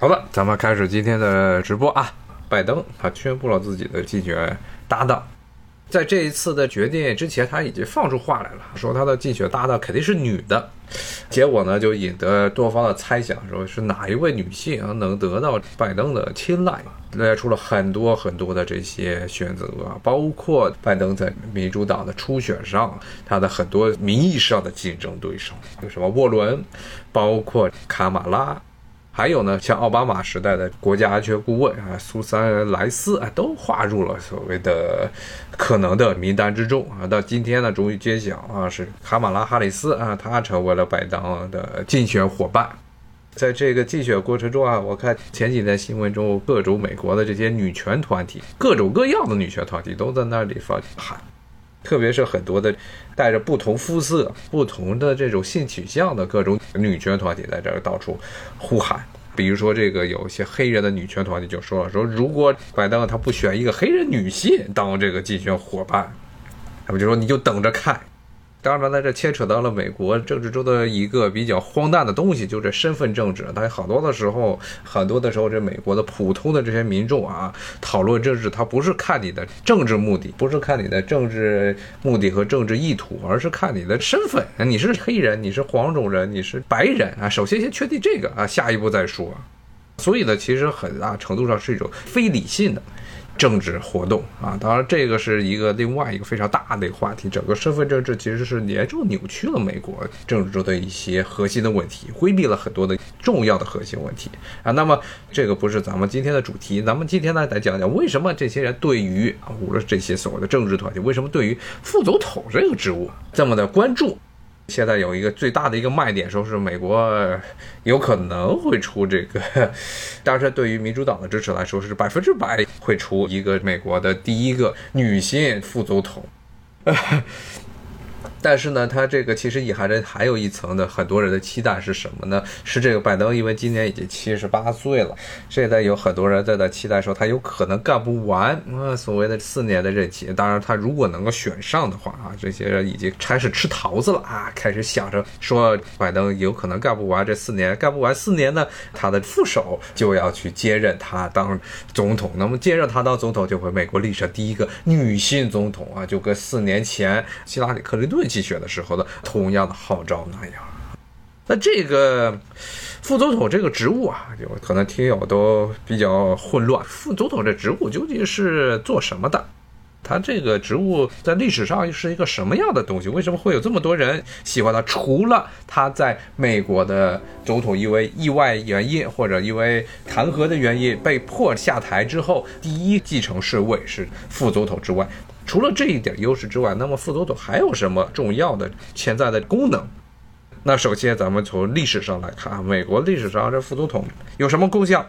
[0.00, 2.08] 好了，咱们开始今天的直播啊。
[2.48, 5.20] 拜登他宣布了自己的竞选搭档，
[5.90, 10.70] 在这一次的决定之前，他已经放出话来了，说他的竞选搭档肯定是女的。
[11.28, 16.80] 结果呢，就引得多方的猜想，说是哪一位女性能得到拜登的青睐，
[17.14, 22.96] 列出了很多很多的这些选择啊，包括拜登在民主党的初选上，
[23.26, 26.64] 他的很多名义上的竞争对手，有什么沃伦，
[27.10, 28.62] 包括卡马拉。
[29.18, 35.10] 还有呢，像奥巴马时代的国家安全顾问啊，苏珊·莱斯啊，都划入了所谓的
[35.56, 37.04] 可能的名单之中啊。
[37.04, 42.70] 到今天呢，终于揭晓啊，是卡马拉·哈里斯啊，她成为了拜登的竞选伙伴。
[43.34, 51.18] 在这个竞选过程中啊，我看前几天新闻中，各种美国的这些女权团体，各种各样的女权团体都在那里发喊，
[51.88, 52.74] 特别是很多的
[53.16, 58.18] 带着不同肤色、不同的这种性取向的各种女权团体在这儿到处
[58.58, 59.02] 呼喊。
[59.34, 66.12] 比如说，这个有一些黑人的女权团体就说了，说如果拜登他不选一个黑人女性当这个竞选伙伴，
[66.86, 67.98] 他们就说你就等着看。
[68.60, 73.46] 当然在，这牵扯到了美国政治中的一个比较荒诞的东西，就这身份政治。
[73.54, 84.44] 它好多的时候，很多的时候，这美国的普通的这些民众啊，讨论政治，他不是看你的政治目的，不是看你的政治目的和政治意图，而是看你的身份。
[84.66, 87.28] 你是黑人，你是黄种人，你是白人啊。
[87.28, 89.32] 首先先确定这个啊，下一步再说。
[89.98, 92.82] 所以呢，其实很大程度上是一种非理性的。
[93.38, 97.28] 政治活动啊，当然这个是一个另外一个非常大的一个话题。
[97.28, 99.94] 整个身份政治其实是严重扭曲了美国
[100.26, 104.28] 政治中的一些核心的问题，规避了很多的重要的核心问题
[104.62, 104.72] 啊。
[104.72, 114.18] 那么这个不是咱们今天的主题，咱们今天呢来讲讲为什么这些人对于啊，无论这些所谓的政治团体，为什么对于副总统这个职务这么的关注。
[114.68, 117.10] 现在有一个最大的一个卖点，说是美国
[117.84, 119.40] 有可能会出这个，
[120.22, 126.22] 当然对于民主党的支持来说是百分之百会出一个美国的第一个女性副总统。
[128.40, 132.42] 但是呢，他这个其实隐含着还有一层的很多人的期待是什么呢？
[132.64, 135.14] 是这个拜登，因为今年已经七十八岁了，
[135.48, 140.32] 现在有很多人在在期待说他有可能干不完啊，所谓的四年的任期。
[140.36, 151.58] 当然，他如果能够选上的话啊，这些人已经开始吃桃子了啊，开始想着说拜登有可能干不完这四年，干不完四年呢，他的副手就要去接任他当
[151.92, 152.30] 总统。
[152.36, 158.27] 那么接任他当总统，就会美国历史上第一个女性总统啊，就跟四年前希拉里·克林顿。
[158.28, 160.62] 竞选的时候的同样的号召那样，
[161.46, 162.38] 那这个
[163.00, 166.84] 副总统这个职务啊，就可能听友都比较混乱。
[166.84, 169.48] 副总统这职务究竟是做什么的？
[170.00, 173.08] 他这个职务在历史上是一个什么样的东西？
[173.08, 174.80] 为什么会有这么多人喜欢他？
[174.82, 185.06] 除了他在美国的总统因为意外原因或者因为弹劾的原因被迫下台之后，第一继承侍卫是副总统之外。
[185.48, 189.82] 除了这一点优势之外，那么副总统还有什么重要的潜在的功能？
[190.62, 194.04] 那首先咱们从历史上来看啊，美国历史上这副总统
[194.36, 195.04] 有什么功效？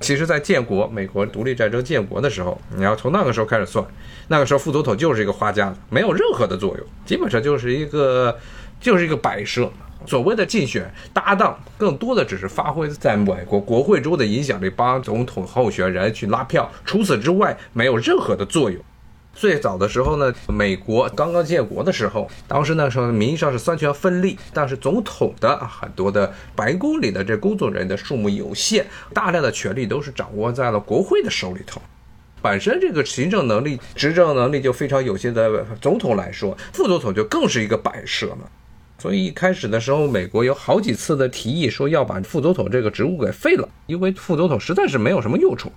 [0.00, 3.86] 其实，在建国，美国独立战争建国的时候，你要从那个时候开始算，
[4.26, 8.36] 那个时候副总统就是一个花架子，没有任何的作用，基本上就是一个
[8.80, 9.70] 就是一个摆设。
[10.04, 18.82] 所谓的竞选搭档，更多的只是发挥在美国国会中的影响力，帮总统候选人去拉票，除此之外没有任何的作用。
[19.34, 31.82] 最早的时候呢，美国刚刚建国的时候，当时那时候名义上是三权分立，但是总统的很多的白宫里的这工作人员的数目有限，大量的权力都是掌握在了国会的手里头。
[32.40, 38.50] 本身这个行政能力、执政能力就非常有限的总统来说，副总统就更是一个摆设了。
[38.98, 45.72] 所以一开始的时候，美国有好几次的提议说要把副总统这个职务给废了，因为副总统实在是没有什么用处。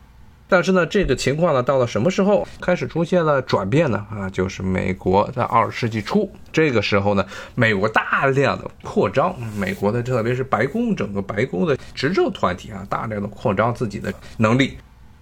[0.50, 4.06] 但是呢，这个情况呢，到了什么时候开始出现了转变呢？
[4.10, 14.78] 啊，就是美国在二十世纪初这个时候呢，美国大量的扩张，美国的特别是白宫整个白宫的执政团体啊，大量的扩张自己的能力。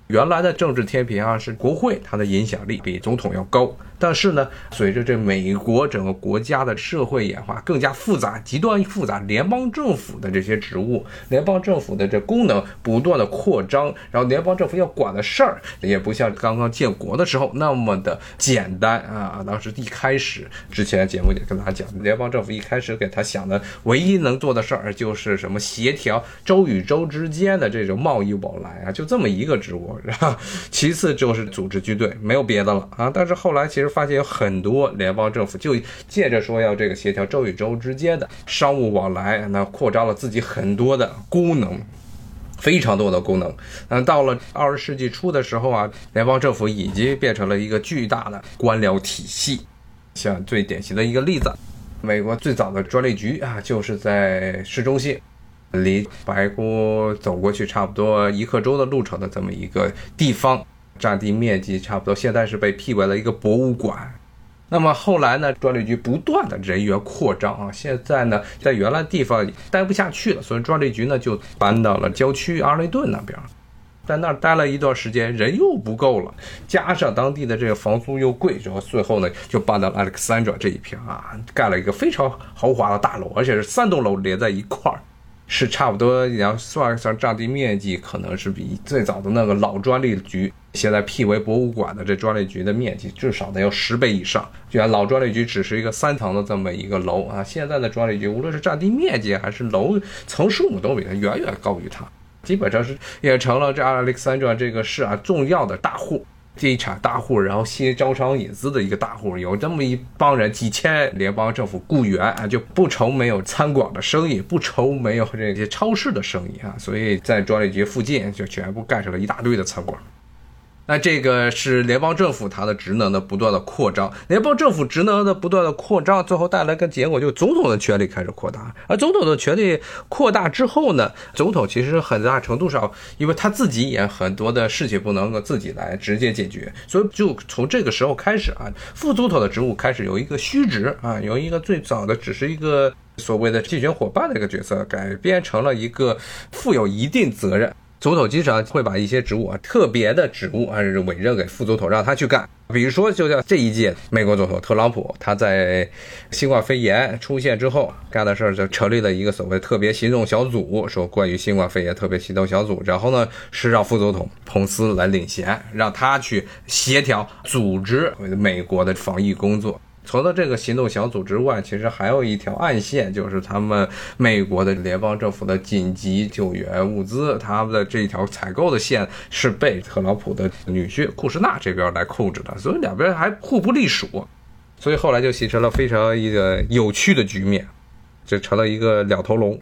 [0.08, 3.76] 原来的政治天平啊，是国会，它的影响力比总统要高。
[3.98, 19.42] 但是呢，随着这美国整个国家的社会演化更加复杂、极端复杂，联邦政府的这些职务、联邦政府的这功能不断的扩张，然后联邦政府要管的事儿也不像刚刚建国的时候那么的简单啊。
[19.48, 29.98] 当时一开始之前节目也跟大家讲，联邦政府一开始给他想的唯一能做的事儿就是什么协调州与州之间的这种贸易往来啊，就这么一个职务。
[30.04, 30.36] 然后
[30.70, 33.10] 其次就是组织军队，没有别的了啊。
[33.14, 33.85] 但是后来其实。
[33.90, 35.76] 发现有很多联邦政府就
[36.08, 41.80] 借着说要这个协调州与州之间的商务往来，那扩张了自己很多的功能。
[42.58, 43.54] 非常多的功能。
[43.90, 49.68] 嗯，到了二十世纪初的时候啊，联邦政府已经变成了一个巨大的官僚体系。
[50.16, 51.52] 像最典型的一个例子，
[52.02, 55.20] 美国最早的专利局啊，就是在市中心，
[55.72, 60.66] 离白宫走过去差不多一刻钟的路程的这么一个地方，
[60.98, 64.14] 占地面积差不多，现在是被辟为了一个博物馆。
[64.70, 73.38] 那么后来呢，专利局不断的人员扩张啊，现在呢，在原来地方待不下去了，所以专利局呢就搬到了郊区阿雷顿那边。
[74.08, 76.34] 在那儿待了一段时间，人又不够了，
[76.68, 85.00] 加上当地的这个房租又贵，然后最后呢就搬到了 Alexandra 这一片啊，盖了一个非常豪华的大楼，而且是三栋楼连在一块儿，
[85.48, 94.50] 是差不多你要算一算占地面积，可能是比最早的那个老专利局现在辟为博物馆的这专利局的面积至少得有十倍以上。
[94.70, 102.06] 就像老专利局只是一个三层的这么一个楼啊，现在的专利局无论是占地面积还是楼层数目都比它远远高于它。
[102.44, 119.98] 基本上是也成了这 Alexandra 这个市啊重要的大户，地产大户，然后吸招商引资的一个大户，有这么一帮人，几千联邦政府雇员啊，就不愁没有餐馆的生意，不愁没有这些超市的生意啊，所以在专利局附近就全部盖上了一大堆的餐馆。
[120.88, 128.74] 那这个是联邦政府它的职能的不断的扩张，联邦政府职能的不断的扩张，最后带来个结果，就是总统的权力开始扩大。
[128.88, 129.80] 而总统的权力
[130.10, 146.16] 扩大之后呢，总统其实很大程度上，因为他自己也很多的事情不能够自己来直接解决，所以就从这个时候开始啊，副总统的职务开始由一个虚职啊，由一个最早的只是一个所谓的竞选伙伴的一个角色，改编成了一个
[146.52, 147.74] 负有一定责任。
[148.00, 150.78] 总统经常会把一些职务啊，特别的职务啊，
[151.08, 152.48] 委任给副总统，让他去干。
[152.74, 155.88] 比如说，就像这一届美国总统特朗普，他在
[156.32, 162.82] 新冠肺炎出现之后干的事儿，就成立了一个所谓特别行动小组，说关于新冠肺炎特别行动小组。
[162.86, 169.80] 然后呢，是让副总统彭斯来领衔，让他去协调组织美国的防疫工作。
[170.06, 173.88] 除了这个行动小组之外，其实还有一条暗线，就是他们
[174.18, 184.28] 美国的联邦政府的紧急救援物资，他们的这一条采购的线是被特朗普的女婿库什纳这边来控制的，所以两边还互不隶属，
[184.80, 187.68] 所以后来就形成了非常一个有趣的局面，
[188.26, 189.60] 就成了一个两头龙。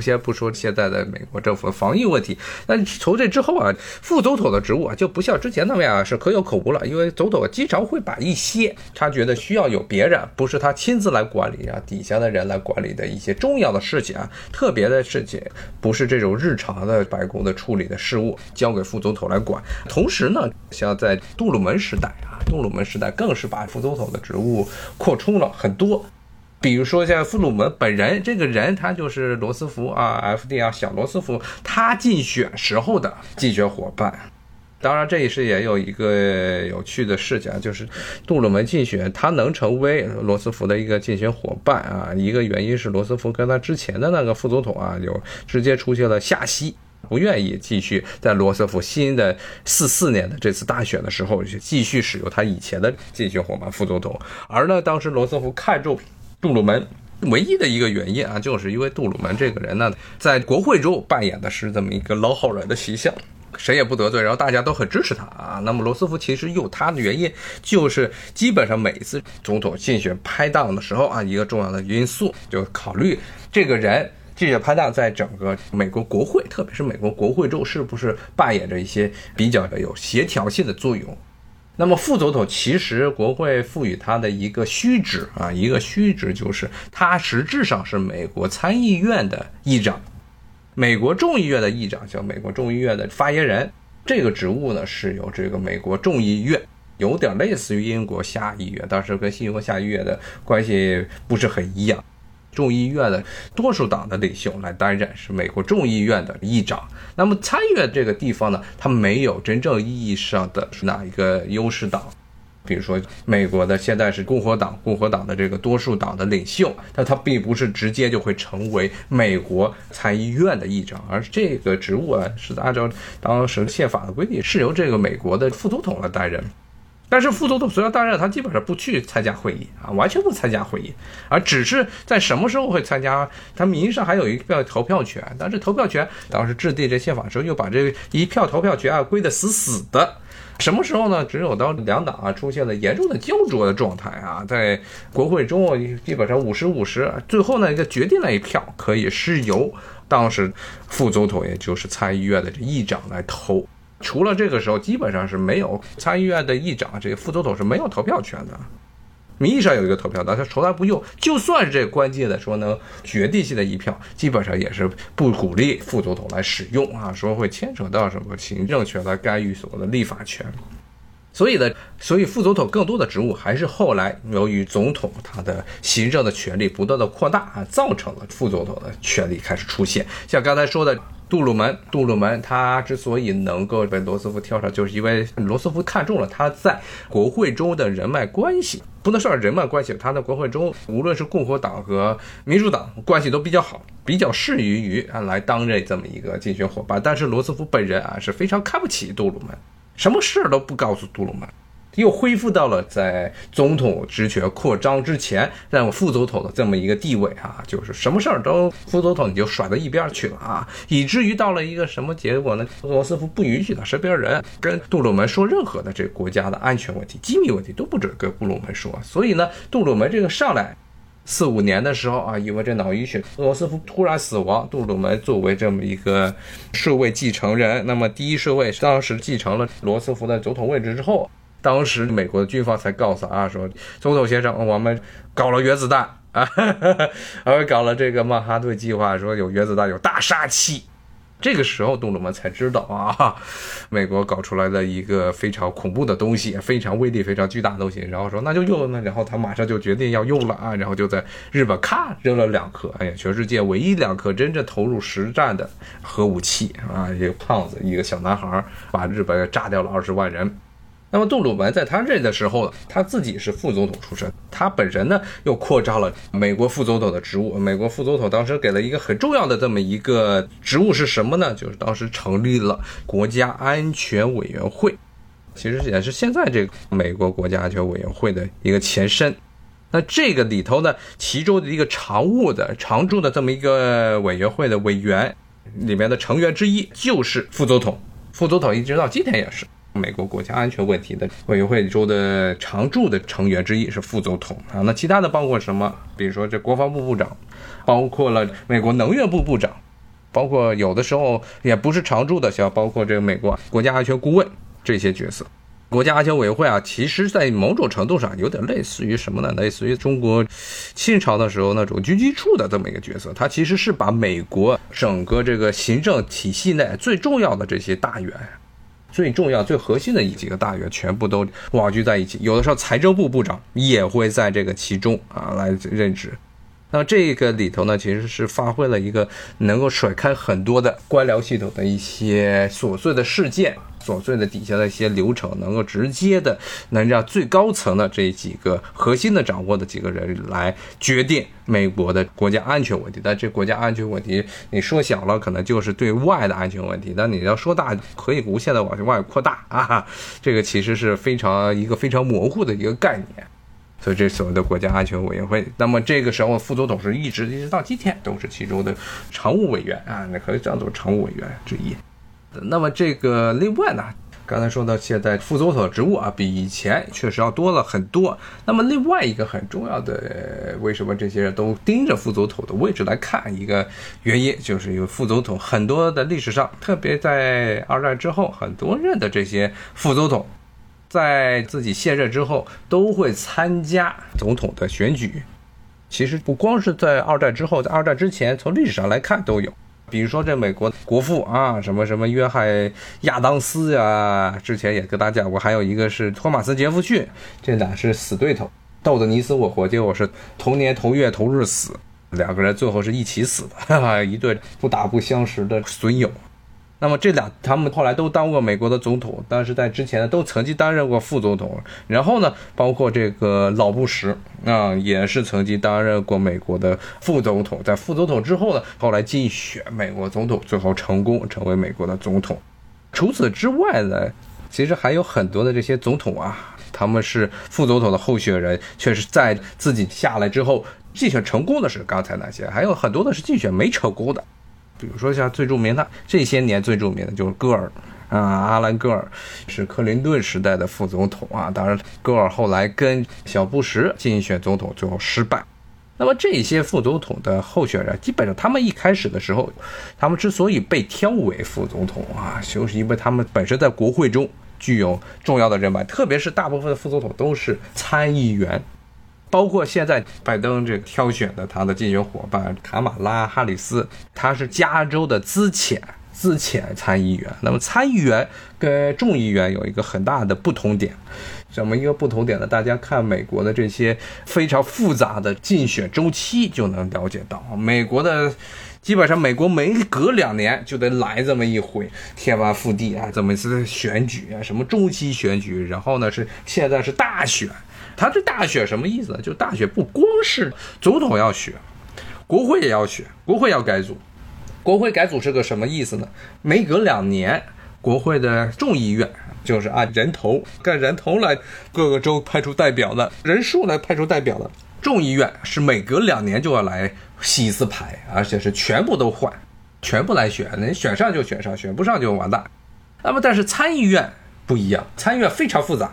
[0.00, 2.36] 先不说现在的美国政府的防疫问题，
[2.66, 15.40] 那从这之后啊，副总统的职务啊就不像之前那么样是可有可无了，因为总统经常会把一些他觉得需要有别人，不是他亲自来管理啊，底下的人来管理的一些重要的事情啊，特别的事情，
[15.80, 19.62] 不是这种日常的白宫的处理的事务，交给副总统来管。
[19.88, 24.66] 同时呢，像在杜鲁门时代啊，杜鲁门时代更是把副总统的职务
[24.96, 26.04] 扩充了很多。
[26.60, 34.18] 比如说像弗鲁门本人这个人，他就是罗斯福啊，FDR 小罗斯福他竞选时候的竞选伙伴。
[34.82, 37.86] 当然，这也是也有一个有趣的事情，就是
[38.26, 46.74] 杜鲁门竞选他能成为罗斯福的一个竞选伙伴啊，一个原因是罗斯福跟他之前的那个副总统啊，有直接出现了下息，
[47.10, 49.36] 不愿意继续在罗斯福新的
[49.66, 54.18] 四四年的这次大选的时候继续使用他以前的竞选伙伴副总统，
[54.48, 55.98] 而呢，当时罗斯福看中。
[56.40, 56.86] 杜鲁门
[57.22, 63.12] 唯一的一个原因啊，就是因为杜鲁门这个人呢，在国会中扮演的是这么一个老好人的形象，
[63.58, 65.60] 谁也不得罪，然后大家都很支持他啊。
[65.62, 67.30] 那么罗斯福其实有他的原因，
[67.60, 73.18] 就是基本上每一次总统竞选拍档的时候啊，一个重要的因素就考虑
[73.52, 81.18] 这个人竞选拍档在整个美国国会，特别是美国国会中是不是扮演着一些比较有协调性的作用。
[81.76, 89.98] 那么副总统其实国会赋予他的一个虚职啊，一个虚职就是他实质上是美国参议院的议长，
[90.74, 93.72] 美国众议院的议长叫美国众议院的发言人，
[94.04, 96.60] 这个职务呢是由这个美国众议院，
[96.98, 102.04] 有点类似于英国下议院，但是跟英国下议院的关系不是很一样。
[102.52, 103.22] 众议院的
[103.54, 106.88] 多数党的领袖来担任，是美国众议院的议长。
[107.16, 112.02] 那么参议院这个地方呢，它没有真正意义上的哪一个优势党，
[112.64, 122.90] 比如说美国的现在是共和党，共和党的这个多数党的领袖，但他并不是直接就会成为美国参议院的议长，而这个职务啊，是按照
[123.20, 126.42] 当时宪法的规定，是由这个美国的副总统来担任。
[127.10, 130.94] 但是副总统虽然担任，他基本上不去参加会议啊，完全不参加会议，
[131.28, 140.16] 而只是在什么时候会参加，他名义上还有一票投票权，但是投票权当时制定这宪法的时候又把这一票投票权啊归得死死的，
[140.60, 141.24] 什么时候呢？
[141.24, 144.80] 只有当两党啊出现了严重的焦灼的状态啊，在
[145.12, 149.72] 国会中基本上五十五十，最后呢一个决定那一票可以是由
[150.06, 150.52] 当时
[150.86, 153.66] 副总统也就是参议院的这议长来投。
[154.00, 158.58] 除了这个时候，基本上是没有参议院的议长，这个副总统是没有投票权的。
[159.36, 161.02] 名义上有一个投票，但他从来不用。
[161.18, 170.44] 就算是这关键的说能决定性的一票，基本上也是不鼓励副总统来使用啊，说会牵扯到什么行政权来干预所谓的立法权。
[171.32, 180.04] 所以呢，所以副总统更多的职务还是后来由于总统他的行政的权力不断的扩大啊，造成了副总统的权力开始出现。
[180.26, 180.98] 像刚才说的。
[181.30, 197.00] 杜鲁门，杜鲁门他之所以能够被罗斯福挑上，就是因为罗斯福看中了他在国会中的人脉关系，不能说人脉关系，他在国会中无论是共和党和民主党关系都比较好，比较适于于啊来担任这么一个竞选伙伴。
[197.02, 199.56] 但是罗斯福本人啊是非常看不起杜鲁门，
[199.94, 201.48] 什么事儿都不告诉杜鲁门。
[201.96, 212.66] 又恢复到了在总统职权扩张之前，让副总统的这么一个地位啊，就是什么事儿都副总统你就甩到一边去了啊，以至于到了一个什么结果呢？
[212.82, 218.96] 罗斯福不允许他身边人跟杜鲁门说任何的这个国家的安全问题、机密问题都不准跟杜鲁门说。
[219.02, 220.76] 所以呢，杜鲁门这个上来
[221.24, 226.34] 四五年的时候啊，因为这脑溢血，罗斯福突然死亡，杜鲁门作为这么一个
[226.72, 231.28] 顺位继承人，那么第一顺位当时继承了罗斯福的总统位置之后。
[231.62, 235.00] 当时美国的军方才告诉啊，说总统先生，我们
[235.34, 236.48] 搞了原子弹啊，
[237.44, 240.84] 而搞了这个曼哈顿计划，说有原子弹有大杀器。
[241.42, 243.34] 这个时候，杜鲁门才知道啊，
[243.88, 248.00] 美国搞出来的一个非常恐怖的东西，非常威力非常巨大的东西。
[248.00, 255.70] 然后说那就用，那然后他马上就决定要用了啊，然后就在日本咔扔了两颗，哎呀，全世界唯一两颗真正投入实战的
[256.02, 258.62] 核武器啊，一个胖子，一个小男孩，
[258.92, 260.54] 把日本炸掉了二十万人。
[261.12, 267.58] 那么杜鲁门在他任的时候，他自己是副总统出身，他本人呢又扩张了美国副总统的职务。
[267.58, 271.52] 美国副总统当时给了一个很重要的这么一个职务是什么呢？
[271.52, 274.96] 就是当时成立了国家安全委员会，
[275.56, 279.34] 其实也是现在这个美国国家安全委员会的一个前身。
[279.90, 285.34] 那这个里头呢，其中的一个常务的常驻的这么一个委员会的委员
[285.74, 288.00] 里面的成员之一就是副总统，
[288.32, 289.66] 副总统一直到今天也是。
[289.92, 295.94] 美国国家安全问题的委员会中的常驻的成员之一是副总统啊，那其他的包括什么？
[296.16, 297.36] 比如说这国防部部长，
[297.84, 299.70] 包括了美国能源部部长，
[300.30, 304.46] 包括有的时候也不是常驻的，像包括这个美国国家安全顾问
[304.84, 305.44] 这些角色。
[305.88, 309.52] 国家安全委员会啊，其实在某种程度上有点类似于什么呢？
[309.56, 310.46] 类似于中国
[310.94, 318.32] 清朝的时候那种军机处的这么一个角色，它其实是把美国整个这个行政体系内最重要的这些大员。
[319.10, 326.32] 最重要、最核心的几个大员全部都网聚在一起，有的时候财政部部长也会在这个其中啊来任职。
[326.90, 329.28] 那这个里头呢，其实是发挥了一个
[329.58, 333.76] 能够甩开很多的官僚系统的一些琐碎的事件。
[334.02, 343.20] 琐碎的底下的一些流程，能够直接的能让最高层的这几个核心的掌握的几个人来决定美国的国家安全问题。
[343.22, 350.06] 但这国家安全问题，你说小了可能就是对外的安全问题，但你要说大，可以无限的往外扩大啊。
[350.40, 353.46] 这个其实是非常一个非常模糊的一个概念。
[354.00, 358.94] 所以这所谓的国家安全委员会，那么这个时候副总统是一直一直到今天都是其中的
[359.30, 361.94] 常务委员啊，那可以叫做常务委员之一。
[362.62, 364.02] 那么这个另外呢，
[364.44, 368.36] 刚才说到现在副总统职务啊，比以前确实要多了很多。
[368.64, 373.54] 那么另外一个很重要的，为什么这些人都盯着副总统的位置来看？
[373.54, 373.86] 一个
[374.24, 380.44] 原因就是因为副总统很多的历史上，特别在二战之后，很多任的这些副总统，
[381.10, 385.42] 在自己卸任之后都会参加总统的选举。
[386.08, 389.72] 其实不光是在二战之后，在二战之前，从历史上来看都有。
[390.08, 397.24] 比如说这美国国父啊，什么什么约翰亚当斯呀，之前也跟大家讲过，还有一个是托马斯杰弗逊，
[397.62, 398.68] 这俩是死对头，
[399.04, 401.92] 斗得你死我活，结果是同年同月同日死，
[402.30, 406.28] 两个人最后是一起死的，哈哈，一对不打不相识的损友。
[407.00, 411.80] 那么这俩他们后来都当过美国的总统，但是在之前呢都曾经担任过副总统。
[412.06, 417.80] 然后呢，包括这个老布什啊，也是曾经担任过美国的副总统。
[417.82, 422.60] 在副总统之后呢，后来竞选美国总统，最后成功成为美国的总统。
[423.12, 424.30] 除此之外呢，
[424.68, 434.44] 其实还有很多的这些总统啊，他们是副总统的候选人，却是在自己下来之后竞选成功的是刚才那些，还有很多的是竞选没成功的。
[435.00, 437.90] 比如说像最著名的这些年最著名的就是戈尔
[438.28, 439.26] 啊，阿兰戈尔
[439.66, 441.70] 是克林顿时代的副总统啊。
[441.70, 445.64] 当然，戈尔后来跟小布什竞选总统最后失败。
[446.16, 449.72] 那么这些副总统的候选人，基本上他们一开始的时候，
[450.18, 454.46] 他们之所以被挑为副总统啊，就是因为他们本身在国会中
[454.78, 458.80] 具有重要的人脉，特别是大部分的副总统都是参议员，
[459.50, 466.00] 包括现在拜登这个挑选的他的竞选伙伴卡马拉哈里斯，他是加州的资浅
[466.32, 467.50] 资浅参议员。
[467.60, 471.12] 那么参议员跟众议员有一个很大的不同点。
[471.72, 472.58] 怎么一个不同点。
[472.58, 472.66] 呢？
[472.66, 478.52] 大家看美国的这些非常复杂的竞选周期就能了解到，美国的
[479.00, 487.68] 基本上美国每隔两年就得来这么一回天翻覆地啊，这么一次选举啊，什么中期选举，然后呢是现在是大选。
[488.16, 489.40] 他这大选什么意思呢？
[489.42, 491.74] 就大选不光是总统要选，
[492.46, 494.18] 国会也要选，国会要改组。
[494.82, 496.28] 国会改组是个什么意思呢？
[496.62, 497.62] 每隔两年，
[498.00, 499.30] 国会的众议院。
[499.62, 501.58] 就是按人头，按人头来
[501.92, 504.70] 各个州派出代表的人数来派出代表的。
[505.02, 507.12] 众议院是每隔两年就要来
[507.42, 509.52] 洗一次牌，而且是全部都换，
[510.00, 512.64] 全部来选，能选上就选上，选不上就完蛋。
[513.22, 514.32] 那么但是参议院
[514.66, 516.10] 不一样，参议院非常复杂。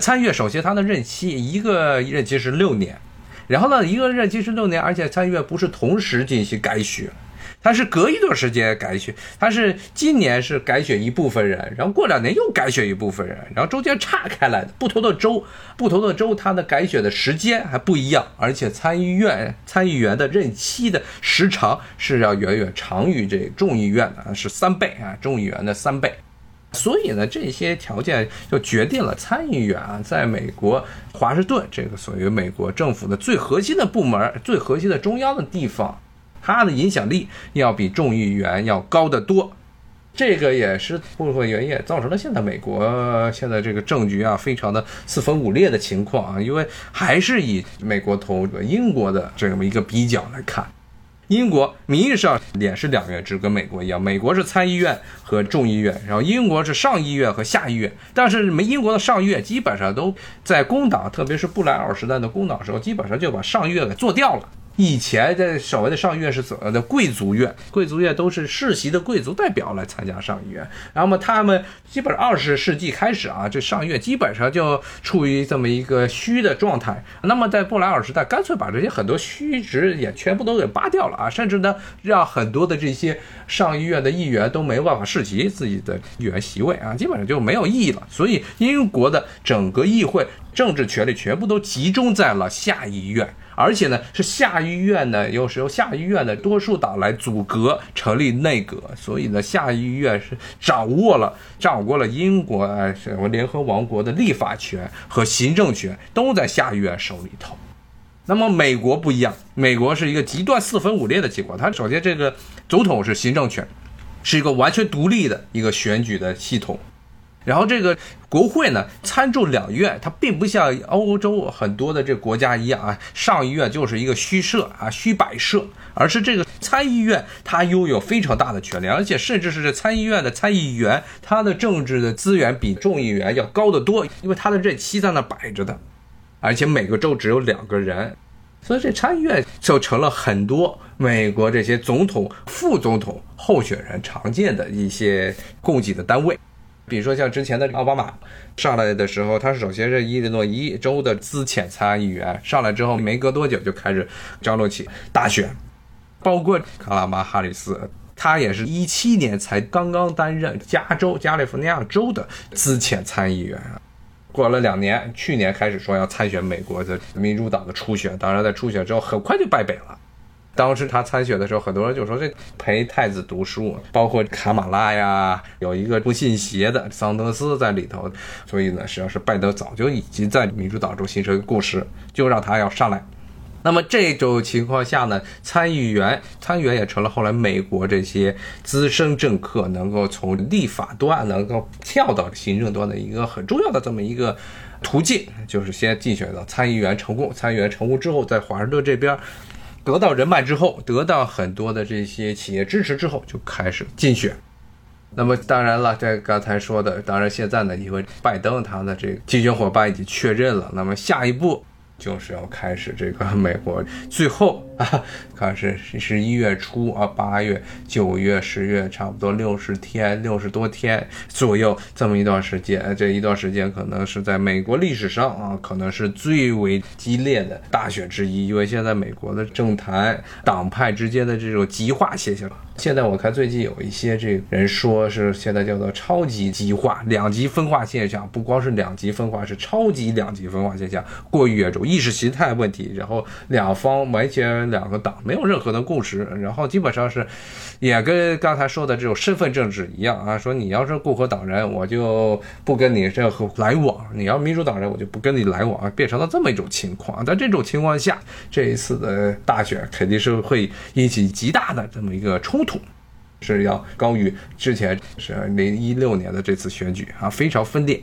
[0.00, 2.98] 参议院首先它的任期一个任期是六年，
[3.46, 7.08] 然后呢一个任期是六年，而且参议院不是同时进行改选。
[7.62, 15.44] 他是隔一段时间改选，他是今年是改选一部分人，然后过两年又改选一部分人，然后中间岔开来的不同的州，
[15.76, 26.14] 不同的州它的改选的时间还不一样，而且参议院参议员的任期的时长是要远远长于这众议院的，是三倍啊，众议员的三倍。
[26.72, 36.00] 所以呢，这些条件就决定了参议员啊，在美国华盛顿这个属于美国政府的最核心的部门、最核心的中央的地方。
[36.42, 39.52] 他的影响力要比众议员要高得多，
[40.14, 46.40] 这个也是部分原因，造成了现在美国现在这个政局啊非常的四分五裂的情况啊。
[46.40, 50.66] 因为还是以美国同英国的这么一个比较来看，
[51.30, 57.92] 英国名义上也是两院制，跟美国一样，美国是参议院和众议院，然后英国是上议院和下议院。
[58.12, 60.12] 但是美英国的上议院基本上都
[60.42, 64.48] 在工党，特别是布莱尔时代的工党时候，基本上就把上议院给做掉了。
[64.80, 66.80] 以前的所谓的上议院是怎么的？
[66.80, 70.66] 贵族院，贵族院都是世袭的贵族代表来参加上议院。
[70.94, 77.04] 然后嘛，他们基本上二十世纪开始啊，这上议院基本上就处于这么一个虚的状态。
[77.24, 88.02] 那么在布莱尔时代，干脆把这些很多虚职也全部都给扒掉了啊，甚至呢，让很多的这些上议院的议员都没办法世袭自己的议员席位啊，基本上就没有意义了。
[88.08, 93.28] 所以英国的整个议会政治权力全部都集中在了下议院。
[93.60, 107.54] 而且呢，是下议院呢，又是由下议院的多数党来组阁成立内阁，所以呢，下议院是掌握了掌握了英国啊什么联合王国的立法权和行政权都在下议院手里头。
[108.26, 111.58] 那么美国不一样，美国是一个极端四分五裂的情况。
[111.58, 112.34] 它首先这个
[112.68, 113.66] 总统是行政权，
[114.22, 116.78] 是一个完全独立的一个选举的系统。
[117.44, 117.96] 然后这个
[118.28, 135.80] 国会呢，参众两院，它并不像欧洲很多的这国家一样啊，上议院就是一个虚设啊，虚摆设，而是这个参议院它拥有非常大的权利，而且甚至是这参议院的参议员，他的政治的资源比众议员要高得多，因为他的任期在那摆着的，
[136.40, 138.14] 而且每个州只有两个人，
[138.60, 146.38] 所以这参议院就成了很多美国这些总统、副总统候选人常见的一些供给的单位。
[146.90, 148.12] 比如说像之前的奥巴马
[148.56, 154.06] 上来的时候，他首先是伊利诺伊州的资浅参议员，上来之后没隔多久就开始
[154.42, 155.56] 张罗起大选，
[156.22, 163.58] 包括卡拉马哈里斯，他也是一七年才刚刚担任加州加利福尼亚州的资浅参议员，
[164.32, 169.96] 过了两年，去年开始说要参选美国的民主党的初选，当然在初选之后很快就败北了。
[170.60, 178.12] 当时他参选的时候，很多人就说这陪太子读书，包括卡马拉呀，有一个不信邪的桑德斯在里头，
[178.44, 183.02] 所以呢，实际上是拜登早就已经在民主党中形成一个共识，就让他要上来。
[183.62, 194.36] 那么这种情况下呢，参议员参议员也成了后来美国这些资深政客能够从立法端能够跳到行政端的一个很重要的这么一个
[194.82, 199.18] 途径，就是先竞选到参议员成功，参议员成功之后，在华盛顿这边。
[199.84, 204.36] 得到人脉之后，得到很多的这些企业支持之后，就开始竞选。
[205.14, 211.64] 那么当然了，这刚才说的，当然现在呢，因为拜登他的这个竞选伙伴已经确认了，那么下一步
[211.98, 215.04] 就是要开始这个美国最后啊，
[215.36, 222.96] 看是十一月初啊，八月、九月、十月，差不多六十天、六十多天左右这么一段时间。
[222.96, 232.50] 这一段时间可能是在美国历史上啊，可能是最为激烈的大选之一，因为现在美国的政坛党派之间的这种极化现象。
[232.78, 247.26] 现在我看最近有一些这个人说是现在叫做超级极化、两极分化现象，不光是两极分化，是超级两极分化现象，过于严重，意识形态问题，然后两方完全两个党没有任何的共识，然后基本上是
[247.78, 257.24] 也跟刚才说的这种身份政治一样啊，说你要是共和党人，我就不跟你任何来往；你要民主党人，我就不跟你来往，变成了这么一种情况。
[257.24, 258.18] 在这种情况下，
[258.50, 262.78] 这一次的大选肯定是会引起极大的这么一个冲突。
[263.42, 267.98] 是要高于之前是零一六年的这次选举啊，非常分裂。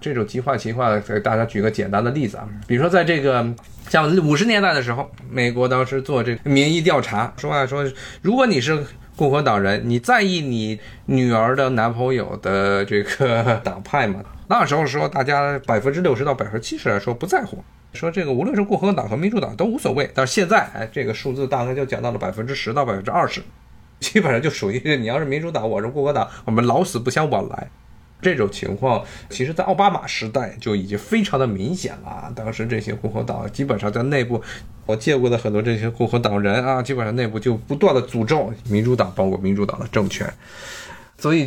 [0.00, 3.46] 这种极化情况，给大家举个简单的例子啊，比如说在这个
[3.88, 7.84] 像五十年代的时候，美国当时做这个民意调查，说啊说，
[8.22, 8.82] 如果你是
[9.14, 14.20] 共和党人，你在意你女儿的男朋友的这个党派吗？
[14.48, 20.10] 那时候说大家百分之六十到百分之七十来说不在乎， 说这个无论是共和党和民主党都无所谓。
[20.14, 23.42] 但是现在哎，这个数字大概就讲到了百分之十到百分之二十。
[24.00, 27.68] 基本上就属于你要是民主党，我是共和党，我们老死不相往来。
[28.22, 32.32] 这种情况，其实在奥巴马时代就已经非常的明显了。
[32.34, 34.42] 当时这些共和党基本上在内部，
[34.86, 40.32] 我见过的很多这些共和党人啊，基本上内部就不断的诅咒民主党，包括民主党的政权。
[41.20, 41.46] 所以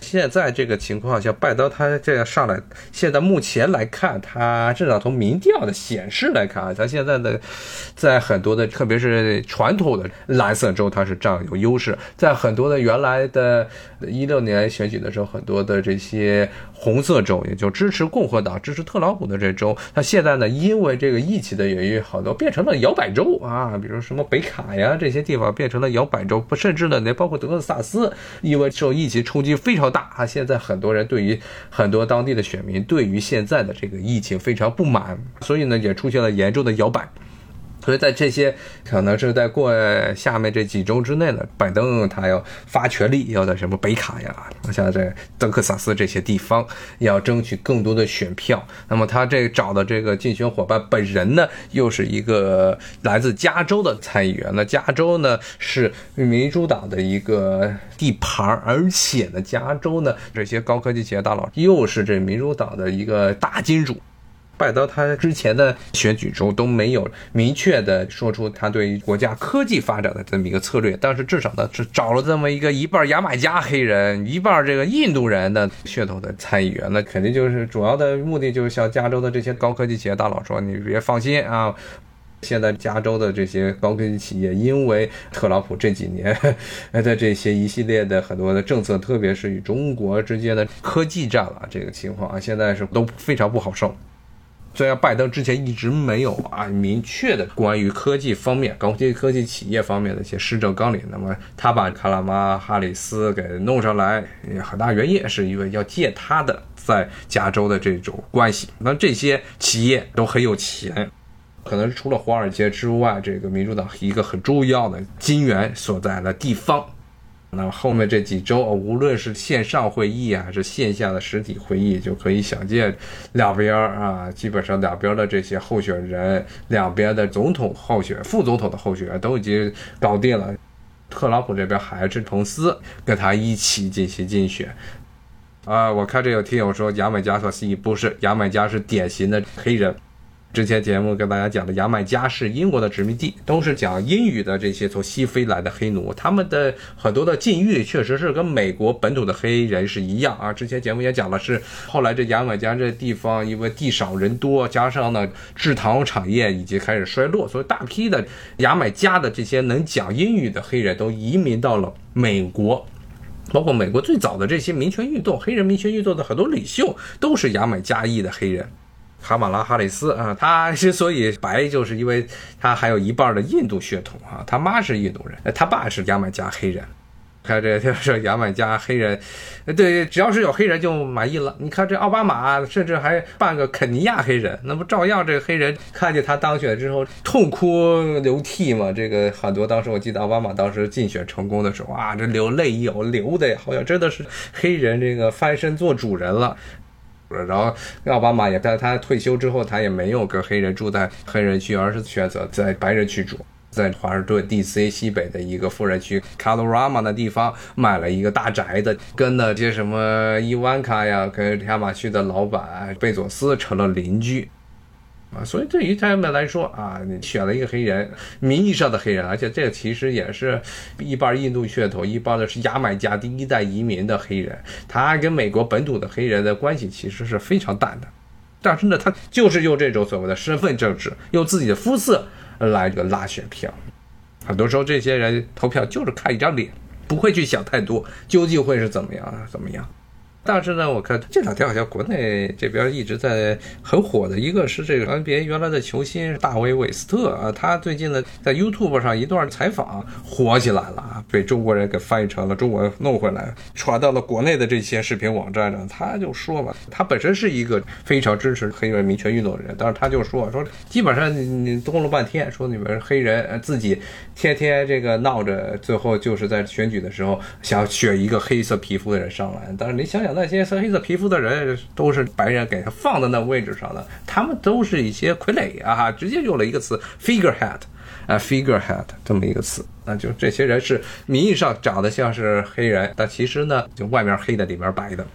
[0.00, 7.40] 现在这个情况下，拜登他这样上来，现在目前来看，他至少从民调的显示来看啊，他现在的
[7.94, 11.96] 在很多的，特别是传统的蓝色州，他是占有优势。
[12.16, 13.68] 在很多的原来的
[14.00, 30.26] 一六年选举的时候，很多的这些红色州，也就支持共和党、支持特朗普的这州，他现在呢，因为这个疫情的原因，好多变成了摇摆州啊，比如什么北卡呀这些地方变成了摇摆州，不甚至呢，连包括德克萨斯，因为受疫情冲击非常大啊！
[30.26, 31.38] 现在很多人对于
[31.70, 37.08] 很多当地的选民对于现在的这个疫情非常不满，所以呢也出现了严重的摇摆。
[37.88, 39.72] 所以在这些可能是在过
[40.14, 46.66] 下面这几周之内呢，拜登他要发全力，要在什么北卡呀，像在德克萨斯这些地方，
[46.98, 48.62] 要争取更多的选票。
[48.88, 54.50] 那么他这找的这个竞选伙伴本人呢，又是一个来自加州的参议员。
[54.52, 63.98] 那加州呢是民主党的一个地盘，而且呢，加州呢这些高科技企业大佬又是这民主党的一个大金主。
[64.58, 81.74] 拜登他之前的选举中都没有明确的说出他对于国家科技发展的这么一个策略，但是至少呢是找了这么一个一半牙买加黑人、一半这个印度人的血统的参议员，那肯定就是主要的目的就是向加州的这些高科技企业大佬说，你别放心啊，
[82.42, 86.36] 现在加州的这些高科技企业因为特朗普这几年
[86.92, 93.94] 的这些一系列的很多的政策，特别是与中国之间的科技战了这个情况啊，现在是都非常不好受。
[94.78, 104.22] 虽然拜登之前一直没有啊明确的关于科技方面、高科技企业方面的一些施政纲领，那么他把卡拉马哈里斯给弄上来，
[104.62, 108.68] 很大原因是因为要借他的在加州的这种关系。
[108.78, 111.10] 那这些企业都很有钱，
[111.64, 116.86] 可能除了华尔街之外，这个民主党一个很重要的金源所在的地方。
[117.50, 122.94] 那后面这几周，无论是线上会议还是线下的实体会议，就可以想见，
[123.32, 130.54] 两边啊，基本上两边的这些候选人，两边的总统候选、副总统的候选都已经搞定了。
[131.08, 134.68] 特朗普这边还是彭斯跟他一起进行竞选。
[135.64, 139.94] 啊，我看这有听友说，牙买加和西不是，牙买加是典型的黑人。
[140.50, 150.52] 之前节目跟大家讲的牙买加是英国的殖民地，都是讲英语的这些从西非来的黑奴，他们的很多的境遇确实是跟美国本土的黑人是一样啊。
[150.52, 162.84] 之前节目也讲了，是后来这牙买加这地方因为地少人多，加上呢制糖产业已经开始衰落，所以大批的牙买加的这些能讲英语的黑人都移民到了美国，
[163.52, 168.66] 包括美国最早的这些民权运动、黑人民权运动的很多领袖都是牙买加裔的黑人。
[169.28, 172.26] 卡马拉哈里斯啊，他之所以白，就是因为
[172.58, 176.82] 他还有一半的印度血统啊，他妈是印度人，他爸是牙买加黑人。
[177.44, 179.18] 看这 就是牙买加黑人，
[179.76, 181.54] 对，只要是有黑人就满意了。
[181.58, 188.90] 你看这奥巴马甚至还办个肯尼亚黑人，那不照样这个黑人看见他当选之后痛哭流涕吗？
[188.92, 196.56] 这个很多当时我记得奥巴马当时竞选成功的时候啊，这流泪有流的，好像真的是黑人这个翻身做主人了。
[197.28, 197.74] 然后
[198.06, 203.38] 奥巴马也在他退休之后，他也没有跟黑人住在黑人区，而是选择在白人区住。
[203.70, 204.88] 在华盛顿 D.C.
[204.88, 214.50] 西北的一个富人区 c a l o r a m a 的地方买了一个大宅子，跟那些什么伊万卡呀，跟亚马逊的老板贝佐斯成了邻居。
[215.36, 218.10] 啊，所以对于他们来说啊，你选了一个黑人，
[218.40, 220.60] 名义上的黑人，而且这个其实也是
[220.98, 228.08] 一半印度血统，一半的是牙买加第一代移民的黑人，他跟美国本土的黑人的关系其实是非常淡的。
[228.62, 232.26] 但是呢，他就是用这种所谓的身份政治，用自己的肤色
[232.58, 233.72] 来这个拉选票。
[234.46, 236.72] 很多时候，这些人投票就是看一张脸，
[237.06, 239.86] 不会去想太多究竟会是怎么样，怎么样。
[240.48, 251.07] 但是呢，我看这两天好像国内这边一直在很火的一个是这个 NBA 原来的球星大卫韦斯特啊，他最近呢在 YouTube 上一段采访火起来了。
[251.30, 255.86] 被中国人给翻译成了中文弄回来，传到了国内的这些视频网站上。
[255.86, 264.00] 他就说嘛，他本身是一个非常支持黑人民权运动的人，但是他就说说基本上你你动了半天，说你们黑人自己
[264.34, 270.28] 天天这个闹着，最后就是在选举的时候想选一个黑色皮肤的人上来，但是你想想。
[270.38, 276.12] 那些黑色皮肤的人都是白人给他放在那位置上的，他们都是一些傀儡啊！
[276.12, 277.80] 直接用了一个词 figurehead，
[278.28, 285.26] 啊 figurehead 这么一个词，那就这些人是名义上长得像是黑人，但其实呢，就外面黑的里面白的。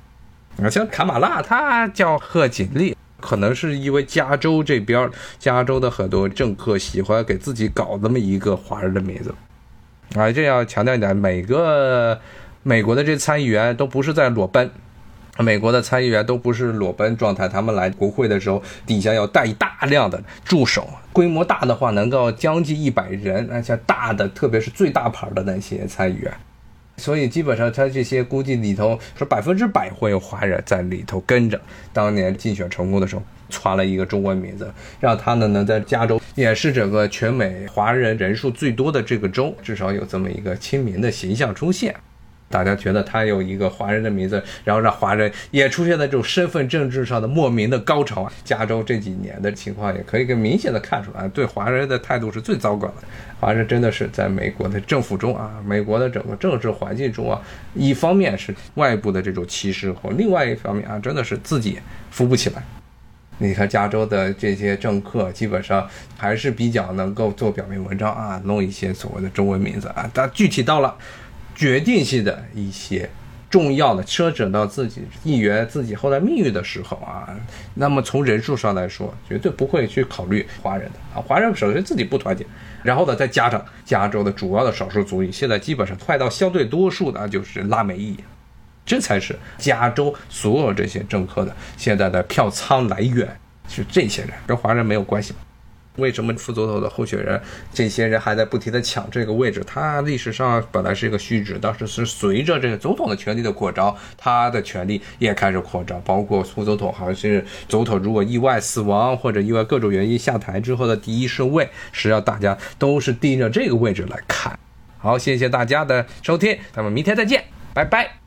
[0.62, 9.34] 啊，像卡马拉，他叫贺锦丽，可能是因为加州这边加州的很多政客喜欢给自己搞这么一个华人的名字。
[10.16, 12.20] 啊，这要强调一点，每个
[12.62, 14.70] 美国的这参议员都不是在裸奔。
[15.40, 26.32] 美国的参议员都不是裸奔状态，他们来国会的时候底下要带大量的助手，规模大的话能够将近一百人，而且大的，特别是最大牌的那些参议员，
[26.98, 31.60] 所以基本上他这些估计里头说百分之百会有华人在里头跟着。
[31.92, 41.96] 当年竞选成功的时候，传了一个中文名字，让他呢能在加州也是整个全美华人人数最多的这个州，至少有这么一个亲民的形象出现。
[42.54, 48.32] 大家觉得他有一个华人的名字，然后让华人也出现在这种身份政治上的莫名的高潮！
[48.46, 52.96] 加州这几年的情况也可以更明显的看出来，对华人的态度是最糟糕的。
[53.40, 57.42] 华人真的是在美国的政府中啊，美国的整个政治环境中啊，
[57.74, 61.80] 一方面是外部的这种歧视，或另外一方面啊，真的是自己
[62.12, 62.62] 扶不起来。
[63.40, 70.96] 你看加州的这些政客，基本上还是比较能够做表面文章啊，弄一些所谓的中文名字啊，但具体到了。
[71.56, 73.10] 决定性的一些
[73.50, 77.30] 重要的牵扯到自己议员自己后来命运的时候啊，
[77.76, 81.22] 那么从人数上来说，绝对不会去考虑华人的啊。
[81.22, 82.44] 华人首先自己不团结，
[82.82, 88.18] 然后呢再加上加州的主要的少数族裔，现在基本上快到相对多数的，就是拉美裔，
[88.84, 93.40] 这才是加州所有这些政客的现在的票仓来源，
[93.70, 95.36] 是这些人跟华人没有关系。
[95.98, 97.40] 为什么副总统的候选人
[97.72, 99.64] 这些人还在不停的抢这个位置？
[99.66, 106.02] 他历史上本来是一个虚职，当时是随着这个总统的权力的扩张，他的权力也开始扩张。
[106.04, 114.58] 包括副总统，好像是总统如果意外死亡或者意外各种原因下台之后的第一顺位，实际上大家都是盯着这个位置来看。
[114.98, 118.23] 好，谢谢大家的收听，咱们明天再见，拜拜。